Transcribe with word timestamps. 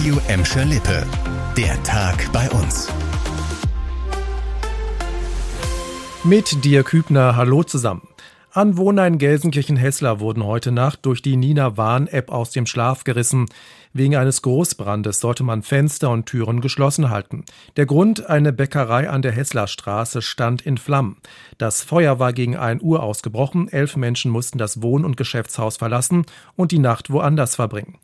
Radio 0.00 0.18
Emscher 0.28 0.64
Lippe. 0.64 1.06
Der 1.58 1.82
Tag 1.82 2.32
bei 2.32 2.48
uns. 2.52 2.88
Mit 6.24 6.64
dir 6.64 6.84
Kübner, 6.84 7.36
hallo 7.36 7.64
zusammen. 7.64 8.08
Anwohner 8.52 9.06
in 9.06 9.18
Gelsenkirchen-Hessler 9.18 10.18
wurden 10.18 10.46
heute 10.46 10.72
Nacht 10.72 11.04
durch 11.04 11.20
die 11.20 11.36
Nina 11.36 11.76
Warn-App 11.76 12.30
aus 12.30 12.50
dem 12.50 12.64
Schlaf 12.64 13.04
gerissen. 13.04 13.44
Wegen 13.92 14.16
eines 14.16 14.40
Großbrandes 14.40 15.20
sollte 15.20 15.44
man 15.44 15.62
Fenster 15.62 16.08
und 16.08 16.24
Türen 16.24 16.62
geschlossen 16.62 17.10
halten. 17.10 17.44
Der 17.76 17.84
Grund, 17.84 18.26
eine 18.26 18.54
Bäckerei 18.54 19.10
an 19.10 19.20
der 19.20 19.32
Hesslerstraße 19.32 20.22
stand 20.22 20.62
in 20.62 20.78
Flammen. 20.78 21.18
Das 21.58 21.82
Feuer 21.82 22.18
war 22.18 22.32
gegen 22.32 22.56
1 22.56 22.82
Uhr 22.82 23.02
ausgebrochen. 23.02 23.68
Elf 23.68 23.96
Menschen 23.96 24.30
mussten 24.30 24.56
das 24.56 24.80
Wohn- 24.80 25.04
und 25.04 25.18
Geschäftshaus 25.18 25.76
verlassen 25.76 26.24
und 26.56 26.72
die 26.72 26.78
Nacht 26.78 27.10
woanders 27.10 27.56
verbringen. 27.56 27.98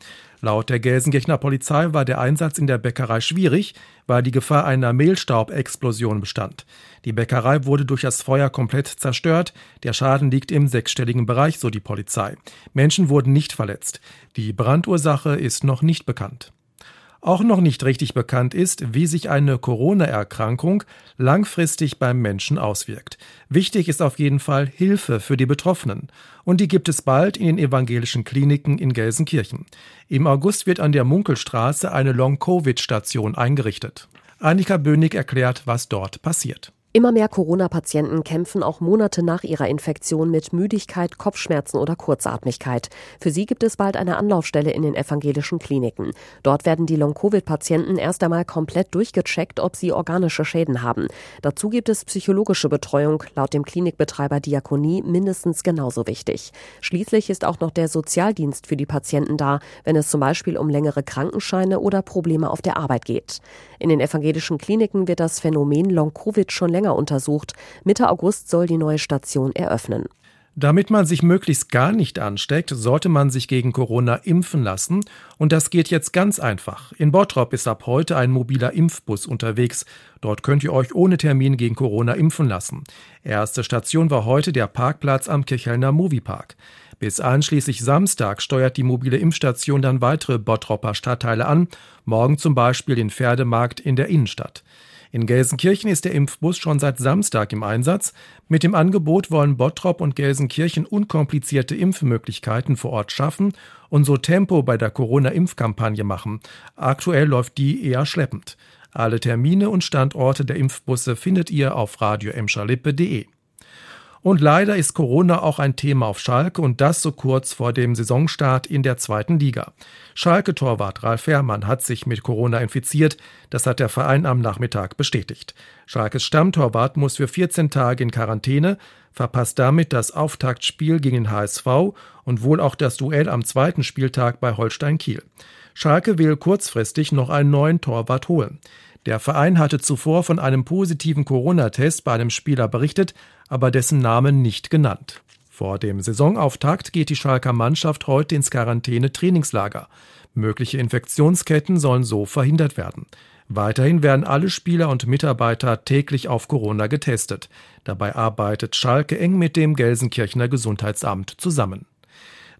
Laut 0.46 0.70
der 0.70 0.78
Gelsenkirchener 0.78 1.38
Polizei 1.38 1.92
war 1.92 2.04
der 2.04 2.20
Einsatz 2.20 2.58
in 2.58 2.68
der 2.68 2.78
Bäckerei 2.78 3.20
schwierig, 3.20 3.74
weil 4.06 4.22
die 4.22 4.30
Gefahr 4.30 4.64
einer 4.64 4.92
Mehlstaubexplosion 4.92 6.20
bestand. 6.20 6.66
Die 7.04 7.12
Bäckerei 7.12 7.64
wurde 7.64 7.84
durch 7.84 8.02
das 8.02 8.22
Feuer 8.22 8.48
komplett 8.48 8.86
zerstört. 8.86 9.54
Der 9.82 9.92
Schaden 9.92 10.30
liegt 10.30 10.52
im 10.52 10.68
sechsstelligen 10.68 11.26
Bereich, 11.26 11.58
so 11.58 11.68
die 11.68 11.80
Polizei. 11.80 12.36
Menschen 12.74 13.08
wurden 13.08 13.32
nicht 13.32 13.54
verletzt. 13.54 14.00
Die 14.36 14.52
Brandursache 14.52 15.34
ist 15.34 15.64
noch 15.64 15.82
nicht 15.82 16.06
bekannt. 16.06 16.52
Auch 17.26 17.42
noch 17.42 17.60
nicht 17.60 17.82
richtig 17.82 18.14
bekannt 18.14 18.54
ist, 18.54 18.94
wie 18.94 19.08
sich 19.08 19.30
eine 19.30 19.58
Corona-Erkrankung 19.58 20.84
langfristig 21.16 21.98
beim 21.98 22.22
Menschen 22.22 22.56
auswirkt. 22.56 23.18
Wichtig 23.48 23.88
ist 23.88 24.00
auf 24.00 24.20
jeden 24.20 24.38
Fall 24.38 24.68
Hilfe 24.68 25.18
für 25.18 25.36
die 25.36 25.44
Betroffenen. 25.44 26.06
Und 26.44 26.60
die 26.60 26.68
gibt 26.68 26.88
es 26.88 27.02
bald 27.02 27.36
in 27.36 27.46
den 27.46 27.58
evangelischen 27.58 28.22
Kliniken 28.22 28.78
in 28.78 28.92
Gelsenkirchen. 28.92 29.66
Im 30.06 30.28
August 30.28 30.68
wird 30.68 30.78
an 30.78 30.92
der 30.92 31.02
Munkelstraße 31.02 31.90
eine 31.90 32.12
Long-Covid-Station 32.12 33.34
eingerichtet. 33.34 34.06
Annika 34.38 34.76
Bönig 34.76 35.16
erklärt, 35.16 35.62
was 35.64 35.88
dort 35.88 36.22
passiert. 36.22 36.70
Immer 36.96 37.12
mehr 37.12 37.28
Corona-Patienten 37.28 38.24
kämpfen 38.24 38.62
auch 38.62 38.80
Monate 38.80 39.22
nach 39.22 39.44
ihrer 39.44 39.68
Infektion 39.68 40.30
mit 40.30 40.54
Müdigkeit, 40.54 41.18
Kopfschmerzen 41.18 41.76
oder 41.76 41.94
Kurzatmigkeit. 41.94 42.88
Für 43.20 43.30
sie 43.30 43.44
gibt 43.44 43.62
es 43.64 43.76
bald 43.76 43.98
eine 43.98 44.16
Anlaufstelle 44.16 44.70
in 44.70 44.80
den 44.80 44.94
evangelischen 44.94 45.58
Kliniken. 45.58 46.12
Dort 46.42 46.64
werden 46.64 46.86
die 46.86 46.96
Long-Covid-Patienten 46.96 47.98
erst 47.98 48.24
einmal 48.24 48.46
komplett 48.46 48.94
durchgecheckt, 48.94 49.60
ob 49.60 49.76
sie 49.76 49.92
organische 49.92 50.46
Schäden 50.46 50.80
haben. 50.80 51.08
Dazu 51.42 51.68
gibt 51.68 51.90
es 51.90 52.06
psychologische 52.06 52.70
Betreuung, 52.70 53.22
laut 53.34 53.52
dem 53.52 53.66
Klinikbetreiber 53.66 54.40
Diakonie 54.40 55.02
mindestens 55.02 55.62
genauso 55.62 56.06
wichtig. 56.06 56.50
Schließlich 56.80 57.28
ist 57.28 57.44
auch 57.44 57.60
noch 57.60 57.72
der 57.72 57.88
Sozialdienst 57.88 58.68
für 58.68 58.76
die 58.78 58.86
Patienten 58.86 59.36
da, 59.36 59.60
wenn 59.84 59.96
es 59.96 60.08
zum 60.08 60.20
Beispiel 60.20 60.56
um 60.56 60.70
längere 60.70 61.02
Krankenscheine 61.02 61.78
oder 61.80 62.00
Probleme 62.00 62.48
auf 62.48 62.62
der 62.62 62.78
Arbeit 62.78 63.04
geht. 63.04 63.42
In 63.78 63.90
den 63.90 64.00
evangelischen 64.00 64.56
Kliniken 64.56 65.08
wird 65.08 65.20
das 65.20 65.40
Phänomen 65.40 65.90
Long-Covid 65.90 66.50
schon 66.50 66.70
länger 66.70 66.85
länger 66.86 66.96
untersucht. 66.96 67.54
Mitte 67.84 68.08
August 68.08 68.48
soll 68.48 68.66
die 68.66 68.78
neue 68.78 68.98
Station 68.98 69.54
eröffnen. 69.54 70.06
Damit 70.58 70.88
man 70.88 71.04
sich 71.04 71.22
möglichst 71.22 71.70
gar 71.70 71.92
nicht 71.92 72.18
ansteckt, 72.18 72.70
sollte 72.70 73.10
man 73.10 73.28
sich 73.28 73.46
gegen 73.46 73.72
Corona 73.72 74.14
impfen 74.14 74.62
lassen. 74.62 75.04
Und 75.36 75.52
das 75.52 75.68
geht 75.68 75.90
jetzt 75.90 76.14
ganz 76.14 76.38
einfach. 76.38 76.92
In 76.92 77.12
Bottrop 77.12 77.52
ist 77.52 77.68
ab 77.68 77.84
heute 77.84 78.16
ein 78.16 78.30
mobiler 78.30 78.72
Impfbus 78.72 79.26
unterwegs. 79.26 79.84
Dort 80.22 80.42
könnt 80.42 80.64
ihr 80.64 80.72
euch 80.72 80.94
ohne 80.94 81.18
Termin 81.18 81.58
gegen 81.58 81.74
Corona 81.74 82.14
impfen 82.14 82.48
lassen. 82.48 82.84
Erste 83.22 83.64
Station 83.64 84.08
war 84.08 84.24
heute 84.24 84.50
der 84.50 84.66
Parkplatz 84.66 85.28
am 85.28 85.44
Kirchhellner 85.44 85.92
Moviepark. 85.92 86.56
Bis 86.98 87.20
einschließlich 87.20 87.84
Samstag 87.84 88.40
steuert 88.40 88.78
die 88.78 88.82
mobile 88.82 89.18
Impfstation 89.18 89.82
dann 89.82 90.00
weitere 90.00 90.38
Bottropper 90.38 90.94
Stadtteile 90.94 91.44
an, 91.44 91.68
morgen 92.06 92.38
zum 92.38 92.54
Beispiel 92.54 92.94
den 92.94 93.10
Pferdemarkt 93.10 93.78
in 93.78 93.96
der 93.96 94.06
Innenstadt. 94.06 94.64
In 95.12 95.26
Gelsenkirchen 95.26 95.90
ist 95.90 96.04
der 96.04 96.12
Impfbus 96.12 96.58
schon 96.58 96.78
seit 96.78 96.98
Samstag 96.98 97.52
im 97.52 97.62
Einsatz. 97.62 98.12
Mit 98.48 98.62
dem 98.62 98.74
Angebot 98.74 99.30
wollen 99.30 99.56
Bottrop 99.56 100.00
und 100.00 100.16
Gelsenkirchen 100.16 100.86
unkomplizierte 100.86 101.74
Impfmöglichkeiten 101.74 102.76
vor 102.76 102.92
Ort 102.92 103.12
schaffen 103.12 103.52
und 103.88 104.04
so 104.04 104.16
Tempo 104.16 104.62
bei 104.62 104.76
der 104.76 104.90
Corona-Impfkampagne 104.90 106.04
machen. 106.04 106.40
Aktuell 106.74 107.26
läuft 107.26 107.58
die 107.58 107.84
eher 107.84 108.06
schleppend. 108.06 108.56
Alle 108.92 109.20
Termine 109.20 109.70
und 109.70 109.84
Standorte 109.84 110.44
der 110.44 110.56
Impfbusse 110.56 111.16
findet 111.16 111.50
ihr 111.50 111.76
auf 111.76 112.00
radioemschalippe.de. 112.00 113.26
Und 114.26 114.40
leider 114.40 114.74
ist 114.74 114.94
Corona 114.94 115.40
auch 115.40 115.60
ein 115.60 115.76
Thema 115.76 116.06
auf 116.06 116.18
Schalke 116.18 116.60
und 116.60 116.80
das 116.80 117.00
so 117.00 117.12
kurz 117.12 117.52
vor 117.52 117.72
dem 117.72 117.94
Saisonstart 117.94 118.66
in 118.66 118.82
der 118.82 118.96
zweiten 118.96 119.38
Liga. 119.38 119.72
Schalke-Torwart 120.16 121.04
Ralf 121.04 121.28
Herrmann 121.28 121.68
hat 121.68 121.82
sich 121.82 122.06
mit 122.06 122.24
Corona 122.24 122.58
infiziert. 122.58 123.18
Das 123.50 123.68
hat 123.68 123.78
der 123.78 123.88
Verein 123.88 124.26
am 124.26 124.40
Nachmittag 124.40 124.96
bestätigt. 124.96 125.54
Schalkes 125.86 126.24
Stammtorwart 126.24 126.96
muss 126.96 127.18
für 127.18 127.28
14 127.28 127.70
Tage 127.70 128.02
in 128.02 128.10
Quarantäne, 128.10 128.78
verpasst 129.12 129.60
damit 129.60 129.92
das 129.92 130.10
Auftaktspiel 130.10 130.98
gegen 130.98 131.22
den 131.22 131.30
HSV 131.30 131.94
und 132.24 132.42
wohl 132.42 132.58
auch 132.58 132.74
das 132.74 132.96
Duell 132.96 133.28
am 133.28 133.44
zweiten 133.44 133.84
Spieltag 133.84 134.40
bei 134.40 134.56
Holstein 134.56 134.98
Kiel. 134.98 135.22
Schalke 135.72 136.18
will 136.18 136.36
kurzfristig 136.36 137.12
noch 137.12 137.30
einen 137.30 137.50
neuen 137.50 137.80
Torwart 137.80 138.26
holen. 138.26 138.58
Der 139.06 139.20
Verein 139.20 139.58
hatte 139.58 139.78
zuvor 139.78 140.24
von 140.24 140.40
einem 140.40 140.64
positiven 140.64 141.24
Corona-Test 141.24 142.02
bei 142.02 142.12
einem 142.12 142.30
Spieler 142.30 142.66
berichtet, 142.66 143.14
aber 143.48 143.70
dessen 143.70 144.00
Namen 144.00 144.42
nicht 144.42 144.68
genannt. 144.68 145.22
Vor 145.48 145.78
dem 145.78 146.00
Saisonauftakt 146.00 146.92
geht 146.92 147.08
die 147.08 147.16
Schalker 147.16 147.52
Mannschaft 147.52 148.08
heute 148.08 148.34
ins 148.34 148.50
Quarantäne-Trainingslager. 148.50 149.88
Mögliche 150.34 150.78
Infektionsketten 150.78 151.78
sollen 151.78 152.04
so 152.04 152.26
verhindert 152.26 152.76
werden. 152.76 153.06
Weiterhin 153.48 154.02
werden 154.02 154.24
alle 154.24 154.50
Spieler 154.50 154.88
und 154.88 155.06
Mitarbeiter 155.06 155.84
täglich 155.84 156.26
auf 156.26 156.48
Corona 156.48 156.88
getestet. 156.88 157.48
Dabei 157.84 158.16
arbeitet 158.16 158.74
Schalke 158.74 159.18
eng 159.18 159.38
mit 159.38 159.54
dem 159.54 159.76
Gelsenkirchener 159.76 160.48
Gesundheitsamt 160.48 161.30
zusammen. 161.38 161.86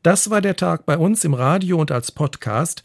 Das 0.05 0.31
war 0.31 0.41
der 0.41 0.55
Tag 0.55 0.87
bei 0.87 0.97
uns 0.97 1.25
im 1.25 1.34
Radio 1.34 1.78
und 1.78 1.91
als 1.91 2.13
Podcast. 2.13 2.84